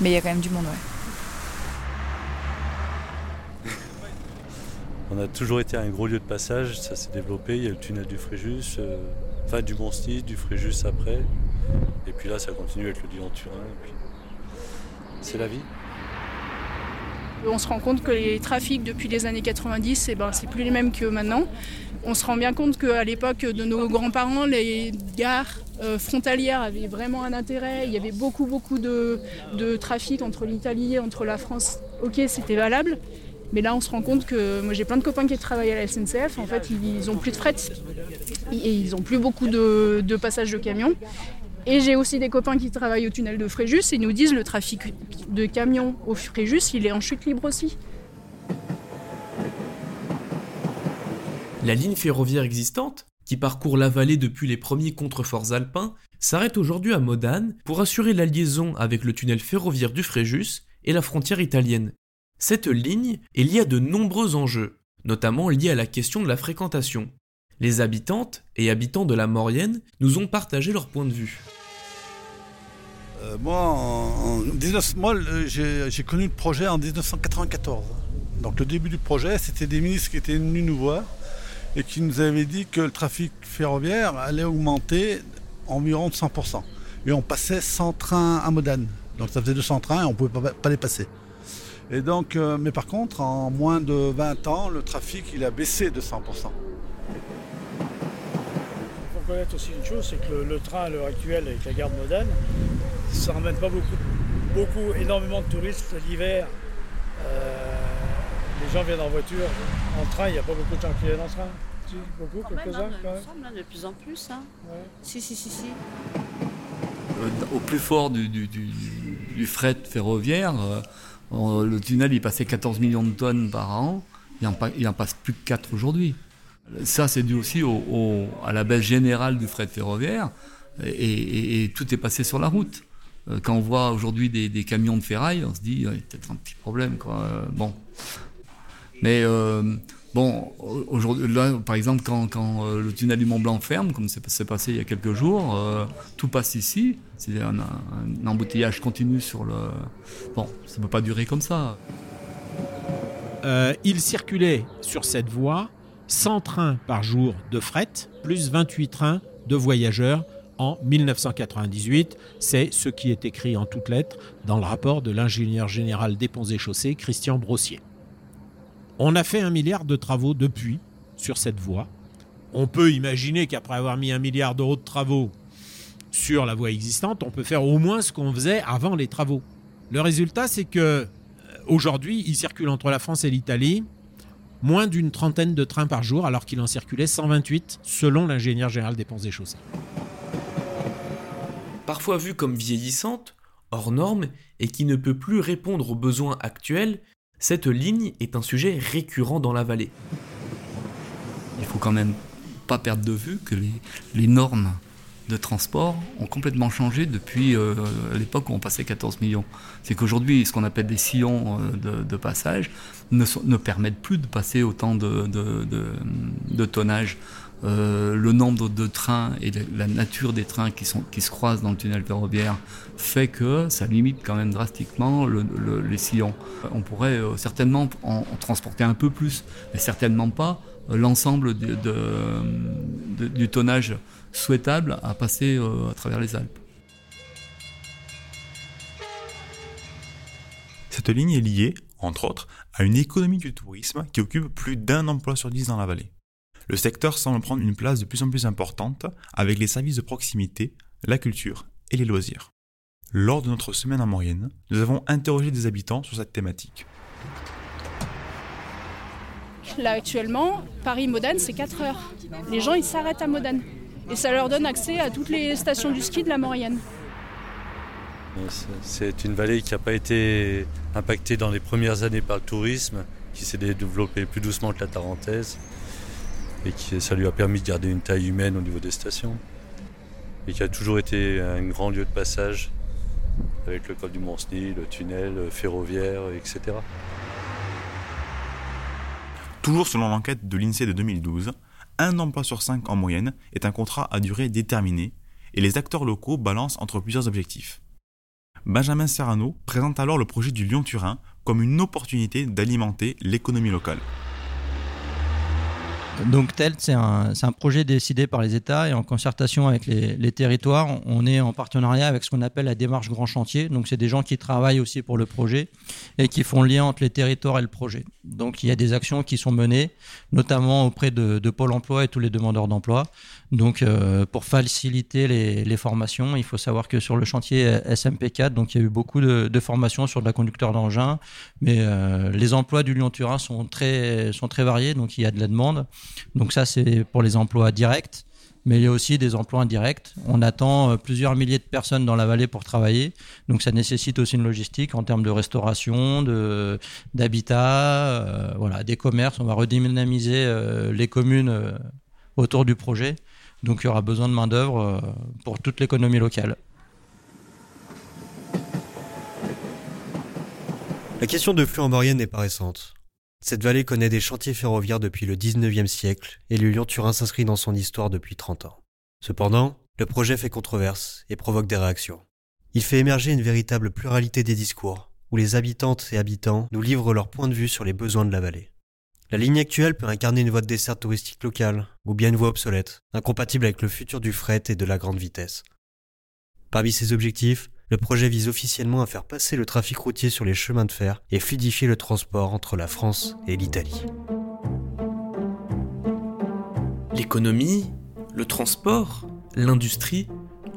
mais 0.00 0.10
il 0.10 0.12
y 0.12 0.16
a 0.16 0.20
quand 0.20 0.30
même 0.30 0.40
du 0.40 0.50
monde, 0.50 0.64
ouais. 0.64 0.70
On 5.12 5.18
a 5.18 5.26
toujours 5.26 5.60
été 5.60 5.76
un 5.76 5.88
gros 5.88 6.06
lieu 6.06 6.20
de 6.20 6.24
passage, 6.24 6.80
ça 6.80 6.94
s'est 6.94 7.10
développé. 7.12 7.56
Il 7.56 7.64
y 7.64 7.66
a 7.66 7.70
le 7.70 7.76
tunnel 7.76 8.06
du 8.06 8.16
Fréjus, 8.16 8.76
euh, 8.78 8.96
enfin 9.44 9.60
du 9.60 9.74
Monsty, 9.74 10.22
du 10.22 10.36
Fréjus 10.36 10.86
après. 10.86 11.18
Et 12.06 12.12
puis 12.12 12.28
là, 12.28 12.38
ça 12.38 12.52
continue 12.52 12.84
avec 12.84 13.02
le 13.02 13.08
Lyon-Turin. 13.08 13.56
C'est 15.20 15.38
la 15.38 15.48
vie. 15.48 15.62
On 17.46 17.58
se 17.58 17.66
rend 17.68 17.78
compte 17.78 18.02
que 18.02 18.10
les 18.10 18.38
trafics 18.38 18.82
depuis 18.82 19.08
les 19.08 19.26
années 19.26 19.42
90, 19.42 20.08
eh 20.08 20.14
ben, 20.14 20.32
c'est 20.32 20.48
plus 20.48 20.64
les 20.64 20.70
mêmes 20.70 20.92
que 20.92 21.06
maintenant. 21.06 21.46
On 22.04 22.14
se 22.14 22.24
rend 22.24 22.36
bien 22.36 22.52
compte 22.52 22.78
qu'à 22.78 23.04
l'époque 23.04 23.40
de 23.40 23.64
nos 23.64 23.88
grands-parents, 23.88 24.46
les 24.46 24.92
gares 25.16 25.58
euh, 25.82 25.98
frontalières 25.98 26.60
avaient 26.60 26.86
vraiment 26.86 27.24
un 27.24 27.32
intérêt. 27.32 27.86
Il 27.86 27.92
y 27.92 27.96
avait 27.96 28.12
beaucoup, 28.12 28.46
beaucoup 28.46 28.78
de, 28.78 29.20
trafic 29.80 30.22
entre 30.22 30.44
l'Italie 30.46 30.94
et 30.94 30.98
entre 30.98 31.24
la 31.24 31.38
France. 31.38 31.78
Ok, 32.02 32.20
c'était 32.26 32.56
valable. 32.56 32.98
Mais 33.52 33.62
là, 33.62 33.74
on 33.74 33.80
se 33.80 33.90
rend 33.90 34.00
compte 34.00 34.26
que 34.26 34.60
moi, 34.60 34.74
j'ai 34.74 34.84
plein 34.84 34.96
de 34.96 35.02
copains 35.02 35.26
qui 35.26 35.36
travaillent 35.36 35.72
à 35.72 35.74
la 35.74 35.86
SNCF. 35.86 36.38
En 36.38 36.46
fait, 36.46 36.68
ils 36.70 37.06
n'ont 37.06 37.16
plus 37.16 37.32
de 37.32 37.36
fret 37.36 37.56
et 38.52 38.72
ils 38.72 38.90
n'ont 38.90 39.02
plus 39.02 39.18
beaucoup 39.18 39.48
de, 39.48 40.02
de 40.06 40.16
passages 40.16 40.52
de 40.52 40.58
camions. 40.58 40.94
Et 41.66 41.80
j'ai 41.80 41.94
aussi 41.94 42.18
des 42.18 42.30
copains 42.30 42.56
qui 42.56 42.70
travaillent 42.70 43.06
au 43.06 43.10
tunnel 43.10 43.38
de 43.38 43.46
Fréjus 43.46 43.92
et 43.92 43.98
nous 43.98 44.12
disent 44.12 44.32
le 44.32 44.44
trafic 44.44 44.94
de 45.28 45.46
camions 45.46 45.96
au 46.06 46.14
Fréjus, 46.14 46.72
il 46.74 46.86
est 46.86 46.92
en 46.92 47.00
chute 47.00 47.26
libre 47.26 47.44
aussi. 47.44 47.76
La 51.64 51.74
ligne 51.74 51.94
ferroviaire 51.94 52.42
existante, 52.42 53.06
qui 53.26 53.36
parcourt 53.36 53.76
la 53.76 53.90
vallée 53.90 54.16
depuis 54.16 54.48
les 54.48 54.56
premiers 54.56 54.94
contreforts 54.94 55.52
alpins, 55.52 55.94
s'arrête 56.18 56.56
aujourd'hui 56.56 56.94
à 56.94 56.98
Modane 56.98 57.54
pour 57.64 57.80
assurer 57.80 58.14
la 58.14 58.24
liaison 58.24 58.74
avec 58.76 59.04
le 59.04 59.12
tunnel 59.12 59.40
ferroviaire 59.40 59.92
du 59.92 60.02
Fréjus 60.02 60.62
et 60.84 60.92
la 60.92 61.02
frontière 61.02 61.40
italienne. 61.40 61.92
Cette 62.38 62.66
ligne 62.66 63.20
est 63.34 63.42
liée 63.42 63.60
à 63.60 63.64
de 63.66 63.78
nombreux 63.78 64.34
enjeux, 64.34 64.78
notamment 65.04 65.50
liés 65.50 65.70
à 65.70 65.74
la 65.74 65.86
question 65.86 66.22
de 66.22 66.28
la 66.28 66.38
fréquentation. 66.38 67.10
Les 67.60 67.82
habitantes 67.82 68.42
et 68.56 68.70
habitants 68.70 69.04
de 69.04 69.14
la 69.14 69.26
Maurienne 69.26 69.80
nous 70.00 70.16
ont 70.16 70.26
partagé 70.26 70.72
leur 70.72 70.86
point 70.86 71.04
de 71.04 71.12
vue. 71.12 71.40
Euh, 73.22 73.36
moi, 73.38 74.08
j'ai 75.46 76.02
connu 76.02 76.24
le 76.24 76.30
projet 76.30 76.66
en 76.66 76.78
1994. 76.78 77.84
Donc 78.42 78.58
le 78.58 78.64
début 78.64 78.88
du 78.88 78.96
projet, 78.96 79.36
c'était 79.36 79.66
des 79.66 79.82
ministres 79.82 80.10
qui 80.10 80.16
étaient 80.16 80.38
venus 80.38 80.64
nous 80.64 80.78
voir 80.78 81.02
et 81.76 81.84
qui 81.84 82.00
nous 82.00 82.20
avaient 82.20 82.46
dit 82.46 82.64
que 82.64 82.80
le 82.80 82.90
trafic 82.90 83.30
ferroviaire 83.42 84.16
allait 84.16 84.44
augmenter 84.44 85.20
environ 85.66 86.08
de 86.08 86.14
100%. 86.14 86.62
Et 87.06 87.12
on 87.12 87.20
passait 87.20 87.60
100 87.60 87.92
trains 87.92 88.38
à 88.38 88.50
Modane. 88.50 88.86
Donc 89.18 89.28
ça 89.28 89.42
faisait 89.42 89.52
200 89.52 89.80
trains 89.80 90.00
et 90.00 90.04
on 90.06 90.10
ne 90.10 90.14
pouvait 90.14 90.50
pas, 90.50 90.70
les 90.70 90.78
passer. 90.78 91.06
Et 91.90 92.00
donc, 92.00 92.36
euh, 92.36 92.56
mais 92.56 92.72
par 92.72 92.86
contre, 92.86 93.20
en 93.20 93.50
moins 93.50 93.82
de 93.82 93.92
20 93.92 94.46
ans, 94.46 94.70
le 94.70 94.80
trafic 94.80 95.26
il 95.34 95.44
a 95.44 95.50
baissé 95.50 95.90
de 95.90 96.00
100% 96.00 96.20
connaître 99.30 99.54
aussi 99.54 99.70
une 99.78 99.84
chose, 99.84 100.04
c'est 100.10 100.28
que 100.28 100.34
le, 100.34 100.58
train 100.58 100.82
à 100.82 100.88
l'heure 100.88 101.06
actuelle 101.06 101.46
avec 101.46 101.64
la 101.64 101.72
gare 101.72 101.90
de 101.90 101.96
Modane, 101.96 102.26
ça 103.12 103.32
ramène 103.32 103.54
pas 103.54 103.68
beaucoup, 103.68 103.96
beaucoup, 104.54 104.92
énormément 105.00 105.40
de 105.40 105.46
touristes 105.46 105.94
l'hiver. 106.08 106.48
Euh, 107.24 107.76
les 108.60 108.72
gens 108.72 108.82
viennent 108.82 109.00
en 109.00 109.08
voiture, 109.08 109.46
en 110.00 110.04
train, 110.06 110.28
il 110.28 110.32
n'y 110.32 110.38
a 110.38 110.42
pas 110.42 110.54
beaucoup 110.54 110.74
de 110.74 110.80
gens 110.80 110.92
qui 110.98 111.06
viennent 111.06 111.20
en 111.20 111.28
train. 111.28 111.48
Si, 111.86 111.94
beaucoup, 112.18 112.42
quelques-uns 112.48 112.80
hein, 112.80 112.90
quand 113.02 113.12
même. 113.12 113.44
Hein, 113.44 113.56
de 113.56 113.62
plus 113.62 113.84
en 113.84 113.92
plus. 113.92 114.28
Hein. 114.32 114.40
Si, 115.02 115.20
si, 115.20 115.36
si, 115.36 115.48
si. 115.48 115.66
Euh, 117.20 117.28
au 117.54 117.60
plus 117.60 117.78
fort 117.78 118.10
du, 118.10 119.46
fret 119.46 119.76
ferroviaire, 119.84 120.54
euh, 121.32 121.64
le 121.64 121.80
tunnel 121.80 122.12
il 122.12 122.20
passait 122.20 122.46
14 122.46 122.80
millions 122.80 123.04
de 123.04 123.10
tonnes 123.10 123.50
par 123.50 123.70
an, 123.80 124.04
il 124.42 124.82
n'en 124.82 124.92
passe 124.92 125.14
plus 125.14 125.34
que 125.34 125.44
4 125.44 125.72
aujourd'hui. 125.72 126.16
Ça, 126.84 127.08
c'est 127.08 127.22
dû 127.22 127.34
aussi 127.34 127.62
à 128.44 128.52
la 128.52 128.64
baisse 128.64 128.82
générale 128.82 129.38
du 129.38 129.46
fret 129.46 129.66
ferroviaire 129.66 130.30
et, 130.84 131.72
tout 131.74 131.92
est 131.92 131.96
passé 131.96 132.24
sur 132.24 132.38
la 132.38 132.48
route. 132.48 132.82
Euh, 133.28 133.38
quand 133.42 133.54
on 133.54 133.60
voit 133.60 133.92
aujourd'hui 133.92 134.30
des, 134.30 134.64
camions 134.64 134.96
de 134.96 135.02
ferraille, 135.02 135.44
on 135.44 135.54
se 135.54 135.60
dit, 135.60 135.72
il 135.72 135.82
y 135.82 135.86
a 135.86 135.90
peut-être 135.90 136.30
un 136.30 136.36
petit 136.36 136.54
problème. 136.54 136.96
Quoi. 136.96 137.22
Euh, 137.22 137.46
bon. 137.52 137.74
Mais 139.02 139.22
euh, 139.22 139.76
bon, 140.14 140.52
aujourd'hui, 140.58 141.32
là, 141.32 141.54
par 141.64 141.74
exemple, 141.74 142.02
quand, 142.04 142.64
le 142.64 142.92
tunnel 142.92 143.18
du 143.18 143.26
Mont 143.26 143.40
Blanc 143.40 143.60
ferme, 143.60 143.92
comme 143.92 144.08
c'est 144.08 144.44
passé 144.44 144.72
il 144.72 144.76
y 144.76 144.80
a 144.80 144.84
quelques 144.84 145.14
jours, 145.14 145.58
tout 146.16 146.28
passe 146.28 146.54
ici. 146.54 146.98
C'est 147.16 147.40
un, 147.40 147.58
embouteillage 148.26 148.80
continu 148.80 149.20
sur 149.20 149.44
le. 149.44 149.54
Bon, 150.34 150.46
ça 150.66 150.78
ne 150.78 150.82
peut 150.82 150.88
pas 150.88 151.00
durer 151.00 151.24
comme 151.24 151.40
ça. 151.40 151.78
il 153.84 154.00
circulait 154.00 154.66
sur 154.82 155.06
cette 155.06 155.30
voie 155.30 155.70
100 156.10 156.40
trains 156.40 156.78
par 156.88 157.04
jour 157.04 157.34
de 157.52 157.60
fret, 157.60 158.08
plus 158.24 158.50
28 158.50 158.88
trains 158.88 159.20
de 159.46 159.54
voyageurs 159.54 160.24
en 160.58 160.76
1998. 160.82 162.16
C'est 162.40 162.74
ce 162.74 162.88
qui 162.88 163.12
est 163.12 163.24
écrit 163.24 163.56
en 163.56 163.64
toutes 163.64 163.88
lettres 163.88 164.16
dans 164.44 164.58
le 164.58 164.64
rapport 164.64 165.02
de 165.02 165.12
l'ingénieur 165.12 165.68
général 165.68 166.16
des 166.16 166.26
ponts 166.26 166.44
et 166.44 166.58
chaussées, 166.58 166.96
Christian 166.96 167.38
Brossier. 167.38 167.80
On 168.98 169.14
a 169.14 169.22
fait 169.22 169.40
un 169.40 169.50
milliard 169.50 169.84
de 169.84 169.94
travaux 169.94 170.34
depuis 170.34 170.80
sur 171.16 171.38
cette 171.38 171.60
voie. 171.60 171.86
On 172.52 172.66
peut 172.66 172.90
imaginer 172.90 173.46
qu'après 173.46 173.76
avoir 173.76 173.96
mis 173.96 174.10
un 174.10 174.18
milliard 174.18 174.56
d'euros 174.56 174.76
de 174.76 174.82
travaux 174.82 175.30
sur 176.10 176.44
la 176.44 176.56
voie 176.56 176.72
existante, 176.72 177.22
on 177.22 177.30
peut 177.30 177.44
faire 177.44 177.62
au 177.62 177.78
moins 177.78 178.02
ce 178.02 178.12
qu'on 178.12 178.32
faisait 178.32 178.62
avant 178.66 178.96
les 178.96 179.06
travaux. 179.06 179.42
Le 179.92 180.00
résultat, 180.00 180.48
c'est 180.48 180.64
que 180.64 180.78
euh, 180.80 181.04
aujourd'hui, 181.68 182.24
il 182.26 182.34
circule 182.34 182.68
entre 182.68 182.90
la 182.90 182.98
France 182.98 183.22
et 183.22 183.30
l'Italie 183.30 183.84
moins 184.62 184.86
d'une 184.86 185.10
trentaine 185.10 185.54
de 185.54 185.64
trains 185.64 185.86
par 185.86 186.02
jour, 186.02 186.26
alors 186.26 186.44
qu'il 186.44 186.60
en 186.60 186.66
circulait 186.66 187.06
128 187.06 187.80
selon 187.82 188.26
l'ingénieur 188.26 188.68
général 188.68 188.96
des 188.96 189.04
ponts 189.04 189.18
et 189.18 189.30
chaussées. 189.30 189.58
Parfois 191.86 192.18
vue 192.18 192.34
comme 192.34 192.54
vieillissante, 192.54 193.34
hors 193.70 193.92
norme 193.92 194.26
et 194.58 194.68
qui 194.68 194.84
ne 194.84 194.96
peut 194.96 195.16
plus 195.16 195.40
répondre 195.40 195.90
aux 195.90 195.94
besoins 195.94 196.36
actuels, 196.40 197.00
cette 197.38 197.66
ligne 197.66 198.12
est 198.20 198.36
un 198.36 198.42
sujet 198.42 198.78
récurrent 198.78 199.40
dans 199.40 199.52
la 199.52 199.64
vallée. 199.64 199.90
Il 201.58 201.64
faut 201.64 201.78
quand 201.78 201.92
même 201.92 202.14
pas 202.66 202.78
perdre 202.78 203.04
de 203.04 203.12
vue 203.12 203.38
que 203.44 203.54
les, 204.14 204.26
normes 204.26 204.72
de 205.28 205.36
transport 205.36 205.96
ont 206.18 206.26
complètement 206.26 206.70
changé 206.70 207.06
depuis 207.06 207.56
euh, 207.56 207.74
l'époque 208.14 208.50
où 208.50 208.52
on 208.52 208.58
passait 208.58 208.84
14 208.84 209.20
millions. 209.20 209.44
C'est 209.82 209.94
qu'aujourd'hui, 209.94 210.44
ce 210.44 210.52
qu'on 210.52 210.64
appelle 210.64 210.86
des 210.86 210.96
sillons 210.96 211.58
euh, 211.60 212.02
de, 212.04 212.16
passage 212.16 212.70
ne, 213.10 213.56
permettent 213.56 214.00
plus 214.00 214.18
de 214.18 214.26
passer 214.26 214.62
autant 214.62 214.94
de, 214.94 216.64
tonnage. 216.66 217.18
Euh, 217.62 218.14
le 218.16 218.32
nombre 218.32 218.70
de 218.70 218.86
trains 218.86 219.32
et 219.42 219.50
la 219.76 219.86
nature 219.86 220.32
des 220.32 220.44
trains 220.44 220.70
qui, 220.70 220.86
se 220.86 221.30
croisent 221.30 221.60
dans 221.60 221.72
le 221.72 221.76
tunnel 221.76 222.02
ferroviaire 222.02 222.56
fait 222.96 223.28
que 223.28 223.68
ça 223.68 223.86
limite 223.86 224.20
quand 224.24 224.34
même 224.34 224.50
drastiquement 224.50 225.26
les 225.26 225.98
sillons. 225.98 226.32
On 226.72 226.80
pourrait 226.80 227.18
euh, 227.18 227.36
certainement 227.36 227.90
en, 228.02 228.24
transporter 228.40 228.82
un 228.82 228.94
peu 228.94 229.10
plus, 229.10 229.44
mais 229.74 229.78
certainement 229.78 230.30
pas 230.30 230.62
l'ensemble 230.88 231.54
du 233.18 233.48
tonnage 233.48 233.94
souhaitable 234.32 234.98
à 235.02 235.14
passer 235.14 235.56
euh, 235.56 235.90
à 235.90 235.94
travers 235.94 236.20
les 236.20 236.36
Alpes. 236.36 236.58
Cette 240.90 241.08
ligne 241.08 241.32
est 241.32 241.40
liée, 241.40 241.74
entre 241.98 242.24
autres, 242.24 242.48
à 242.80 242.84
une 242.84 242.96
économie 242.96 243.36
du 243.36 243.52
tourisme 243.52 244.06
qui 244.10 244.22
occupe 244.22 244.54
plus 244.54 244.74
d'un 244.74 245.06
emploi 245.06 245.36
sur 245.36 245.50
dix 245.50 245.66
dans 245.66 245.76
la 245.76 245.84
vallée. 245.84 246.14
Le 246.66 246.78
secteur 246.78 247.18
semble 247.18 247.42
prendre 247.42 247.60
une 247.60 247.76
place 247.76 248.00
de 248.00 248.06
plus 248.06 248.22
en 248.22 248.30
plus 248.30 248.46
importante 248.46 249.04
avec 249.34 249.58
les 249.58 249.66
services 249.66 249.96
de 249.96 250.00
proximité, 250.00 250.72
la 251.06 251.18
culture 251.18 251.66
et 251.90 251.98
les 251.98 252.06
loisirs. 252.06 252.54
Lors 253.12 253.42
de 253.42 253.50
notre 253.50 253.74
semaine 253.74 254.00
en 254.00 254.06
Maurienne, 254.06 254.48
nous 254.70 254.80
avons 254.80 255.04
interrogé 255.08 255.50
des 255.50 255.66
habitants 255.66 256.02
sur 256.02 256.16
cette 256.16 256.32
thématique. 256.32 256.86
Là 259.76 259.90
actuellement, 259.90 260.64
Paris-Modane, 260.82 261.38
c'est 261.38 261.52
4 261.52 261.82
heures. 261.82 262.14
Les 262.50 262.62
gens, 262.62 262.72
ils 262.72 262.82
s'arrêtent 262.82 263.20
à 263.20 263.26
Modane. 263.26 263.60
Et 264.10 264.16
ça 264.16 264.32
leur 264.32 264.48
donne 264.48 264.64
accès 264.64 264.98
à 264.98 265.10
toutes 265.10 265.28
les 265.28 265.54
stations 265.54 265.92
du 265.92 266.00
ski 266.00 266.22
de 266.22 266.30
la 266.30 266.38
Maurienne. 266.38 266.78
C'est 268.82 269.24
une 269.24 269.34
vallée 269.34 269.62
qui 269.62 269.72
n'a 269.72 269.78
pas 269.78 269.92
été 269.92 270.66
impactée 270.94 271.36
dans 271.36 271.50
les 271.50 271.60
premières 271.60 272.02
années 272.02 272.20
par 272.20 272.36
le 272.36 272.42
tourisme, 272.42 273.04
qui 273.34 273.44
s'est 273.44 273.58
développée 273.58 274.26
plus 274.26 274.40
doucement 274.40 274.72
que 274.72 274.80
la 274.80 274.86
Tarentaise 274.86 275.58
et 276.66 276.72
qui, 276.72 277.00
ça 277.00 277.14
lui 277.14 277.26
a 277.26 277.32
permis 277.32 277.60
de 277.60 277.66
garder 277.66 277.88
une 277.88 278.00
taille 278.00 278.28
humaine 278.28 278.56
au 278.56 278.60
niveau 278.60 278.80
des 278.80 278.90
stations 278.90 279.36
et 280.46 280.52
qui 280.52 280.62
a 280.62 280.68
toujours 280.68 280.98
été 280.98 281.40
un 281.40 281.62
grand 281.62 281.90
lieu 281.90 282.04
de 282.04 282.10
passage 282.10 282.70
avec 283.66 283.88
le 283.88 283.94
col 283.94 284.10
du 284.10 284.18
mont 284.18 284.36
le 284.52 284.84
tunnel 284.86 285.50
ferroviaire, 285.50 286.22
etc. 286.36 286.76
Toujours 289.62 289.86
selon 289.86 290.08
l'enquête 290.08 290.48
de 290.48 290.56
l'INSEE 290.56 290.86
de 290.86 290.92
2012, 290.92 291.52
un 291.98 292.18
emploi 292.18 292.42
sur 292.44 292.62
cinq 292.62 292.88
en 292.88 292.96
moyenne 292.96 293.34
est 293.52 293.64
un 293.64 293.72
contrat 293.72 294.08
à 294.10 294.20
durée 294.20 294.48
déterminée 294.48 295.12
et 295.54 295.60
les 295.60 295.78
acteurs 295.78 296.04
locaux 296.04 296.38
balancent 296.38 296.80
entre 296.80 297.00
plusieurs 297.00 297.28
objectifs. 297.28 297.80
Benjamin 298.70 299.08
Serrano 299.08 299.56
présente 299.66 299.98
alors 299.98 300.16
le 300.16 300.24
projet 300.24 300.52
du 300.52 300.64
Lyon-Turin 300.64 301.18
comme 301.42 301.60
une 301.60 301.80
opportunité 301.80 302.46
d'alimenter 302.46 303.16
l'économie 303.20 303.70
locale. 303.70 303.98
Donc 306.26 306.54
TELT, 306.54 306.76
c'est 306.78 306.92
un, 306.92 307.52
projet 307.58 307.84
décidé 307.84 308.26
par 308.26 308.42
les 308.42 308.54
États 308.54 308.88
et 308.88 308.92
en 308.92 309.02
concertation 309.02 309.68
avec 309.68 309.86
les, 309.86 310.32
territoires. 310.32 311.00
On 311.06 311.26
est 311.26 311.40
en 311.40 311.52
partenariat 311.52 312.06
avec 312.06 312.24
ce 312.24 312.30
qu'on 312.30 312.42
appelle 312.42 312.66
la 312.66 312.74
démarche 312.74 313.08
grand 313.08 313.26
chantier. 313.26 313.68
Donc 313.68 313.88
c'est 313.88 313.96
des 313.96 314.08
gens 314.08 314.22
qui 314.22 314.36
travaillent 314.36 314.80
aussi 314.80 315.02
pour 315.02 315.16
le 315.16 315.24
projet 315.24 315.68
et 316.18 316.28
qui 316.28 316.44
font 316.44 316.62
le 316.62 316.68
lien 316.68 316.84
entre 316.84 317.02
les 317.02 317.10
territoires 317.10 317.58
et 317.58 317.62
le 317.62 317.68
projet. 317.68 318.04
Donc 318.24 318.62
il 318.62 318.68
y 318.68 318.70
a 318.70 318.76
des 318.76 318.92
actions 318.92 319.22
qui 319.22 319.38
sont 319.38 319.50
menées, 319.50 319.90
notamment 320.30 320.86
auprès 320.86 321.10
de, 321.10 321.50
Pôle 321.50 321.72
Emploi 321.72 322.04
et 322.04 322.08
tous 322.08 322.20
les 322.20 322.30
demandeurs 322.30 322.68
d'emploi. 322.68 323.04
Donc 323.52 323.82
euh, 323.82 324.26
pour 324.26 324.44
faciliter 324.44 325.26
les, 325.26 325.76
formations, 325.76 326.36
il 326.36 326.44
faut 326.44 326.58
savoir 326.58 326.86
que 326.88 327.00
sur 327.00 327.16
le 327.16 327.24
chantier 327.24 327.68
SMP4, 327.68 328.50
donc 328.50 328.74
il 328.74 328.78
y 328.78 328.80
a 328.80 328.84
eu 328.84 328.90
beaucoup 328.90 329.20
de, 329.20 329.60
formations 329.60 330.06
sur 330.06 330.20
de 330.20 330.26
la 330.26 330.32
conducteur 330.32 330.72
d'engin, 330.72 331.18
mais 331.60 331.78
euh, 331.80 332.30
les 332.30 332.54
emplois 332.54 332.82
du 332.82 332.94
Lyon-Turin 332.94 333.38
sont 333.38 333.64
très, 333.64 334.32
sont 334.32 334.48
très 334.48 334.64
variés, 334.64 334.94
donc 334.94 335.18
il 335.18 335.22
y 335.22 335.26
a 335.26 335.30
de 335.30 335.40
la 335.40 335.48
demande. 335.48 335.86
Donc 336.34 336.52
ça, 336.52 336.64
c'est 336.64 337.04
pour 337.04 337.22
les 337.22 337.36
emplois 337.36 337.72
directs, 337.72 338.24
mais 338.64 338.78
il 338.78 338.82
y 338.82 338.86
a 338.86 338.90
aussi 338.90 339.18
des 339.18 339.34
emplois 339.34 339.62
indirects. 339.62 340.14
On 340.26 340.42
attend 340.42 340.90
euh, 340.90 340.96
plusieurs 340.96 341.34
milliers 341.36 341.58
de 341.58 341.64
personnes 341.64 342.04
dans 342.04 342.16
la 342.16 342.26
vallée 342.26 342.46
pour 342.46 342.64
travailler, 342.64 343.12
donc 343.48 343.62
ça 343.62 343.72
nécessite 343.72 344.18
aussi 344.18 344.36
une 344.36 344.44
logistique 344.44 344.94
en 344.94 345.02
termes 345.02 345.22
de 345.22 345.30
restauration, 345.30 346.22
de 346.22 346.78
d'habitat, 347.14 348.06
euh, 348.06 348.54
voilà, 348.56 348.84
des 348.84 348.96
commerces. 348.96 349.40
On 349.40 349.44
va 349.44 349.54
redynamiser 349.54 350.44
euh, 350.44 350.92
les 350.92 351.08
communes 351.08 351.78
autour 352.36 352.64
du 352.64 352.74
projet, 352.74 353.16
donc 353.62 353.82
il 353.82 353.86
y 353.86 353.90
aura 353.90 354.02
besoin 354.02 354.28
de 354.28 354.34
main 354.34 354.46
d'œuvre 354.46 355.14
pour 355.44 355.58
toute 355.58 355.80
l'économie 355.80 356.18
locale. 356.18 356.56
La 361.20 361.26
question 361.26 361.52
de 361.52 361.66
flux 361.66 361.82
en 361.82 361.90
Maurienne 361.90 362.16
n'est 362.16 362.26
pas 362.26 362.40
récente. 362.40 362.94
Cette 363.42 363.62
vallée 363.62 363.84
connaît 363.84 364.08
des 364.08 364.20
chantiers 364.20 364.54
ferroviaires 364.54 365.00
depuis 365.00 365.26
le 365.26 365.36
19e 365.36 365.86
siècle 365.86 366.40
et 366.48 366.56
le 366.56 366.70
Lyon-Turin 366.70 367.12
s'inscrit 367.12 367.44
dans 367.44 367.56
son 367.56 367.74
histoire 367.74 368.08
depuis 368.08 368.36
30 368.36 368.64
ans. 368.64 368.82
Cependant, 369.22 369.76
le 369.98 370.06
projet 370.06 370.38
fait 370.38 370.48
controverse 370.48 371.26
et 371.28 371.36
provoque 371.36 371.66
des 371.66 371.76
réactions. 371.76 372.22
Il 372.72 372.82
fait 372.82 372.98
émerger 372.98 373.32
une 373.32 373.42
véritable 373.42 373.90
pluralité 373.90 374.44
des 374.44 374.54
discours, 374.54 375.10
où 375.30 375.36
les 375.36 375.56
habitantes 375.56 376.08
et 376.12 376.18
habitants 376.18 376.68
nous 376.72 376.80
livrent 376.80 377.12
leur 377.12 377.28
point 377.28 377.48
de 377.48 377.54
vue 377.54 377.68
sur 377.68 377.84
les 377.84 377.92
besoins 377.92 378.24
de 378.24 378.32
la 378.32 378.40
vallée. 378.40 378.70
La 379.32 379.38
ligne 379.38 379.60
actuelle 379.60 379.96
peut 379.96 380.08
incarner 380.08 380.40
une 380.40 380.50
voie 380.50 380.60
de 380.60 380.66
dessert 380.66 380.98
touristique 380.98 381.44
locale, 381.44 381.86
ou 382.04 382.14
bien 382.14 382.30
une 382.30 382.36
voie 382.36 382.48
obsolète, 382.48 383.04
incompatible 383.12 383.64
avec 383.64 383.80
le 383.80 383.86
futur 383.86 384.20
du 384.20 384.32
fret 384.32 384.64
et 384.68 384.74
de 384.74 384.84
la 384.84 384.98
grande 384.98 385.18
vitesse. 385.18 385.62
Parmi 386.72 386.90
ses 386.90 387.12
objectifs, 387.12 387.70
le 387.90 387.96
projet 387.96 388.28
vise 388.28 388.48
officiellement 388.48 389.02
à 389.02 389.06
faire 389.06 389.22
passer 389.22 389.56
le 389.56 389.66
trafic 389.66 389.98
routier 389.98 390.30
sur 390.30 390.44
les 390.44 390.54
chemins 390.54 390.84
de 390.84 390.90
fer 390.90 391.22
et 391.30 391.38
fluidifier 391.38 391.86
le 391.86 391.94
transport 391.94 392.52
entre 392.52 392.76
la 392.76 392.88
France 392.88 393.36
et 393.46 393.56
l'Italie. 393.56 394.04
L'économie, 397.14 397.88
le 398.34 398.44
transport, 398.46 399.28
l'industrie, 399.54 400.26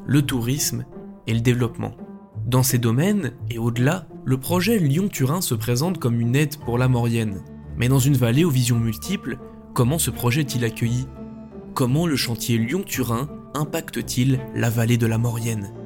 le 0.05 0.21
tourisme 0.21 0.85
et 1.25 1.33
le 1.33 1.41
développement. 1.41 1.97
Dans 2.45 2.61
ces 2.61 2.77
domaines, 2.77 3.33
et 3.49 3.57
au-delà, 3.57 4.07
le 4.25 4.39
projet 4.39 4.77
Lyon-Turin 4.77 5.41
se 5.41 5.55
présente 5.55 5.97
comme 5.97 6.21
une 6.21 6.35
aide 6.35 6.57
pour 6.57 6.77
la 6.77 6.87
Maurienne. 6.87 7.43
Mais 7.77 7.87
dans 7.87 7.99
une 7.99 8.17
vallée 8.17 8.45
aux 8.45 8.49
visions 8.49 8.79
multiples, 8.79 9.37
comment 9.73 9.97
ce 9.97 10.11
projet 10.11 10.41
est-il 10.41 10.63
accueilli? 10.63 11.07
Comment 11.73 12.05
le 12.05 12.15
chantier 12.15 12.57
Lyon-Turin 12.57 13.29
impacte-t-il 13.55 14.39
la 14.53 14.69
vallée 14.69 14.97
de 14.97 15.07
la 15.07 15.17
Maurienne? 15.17 15.82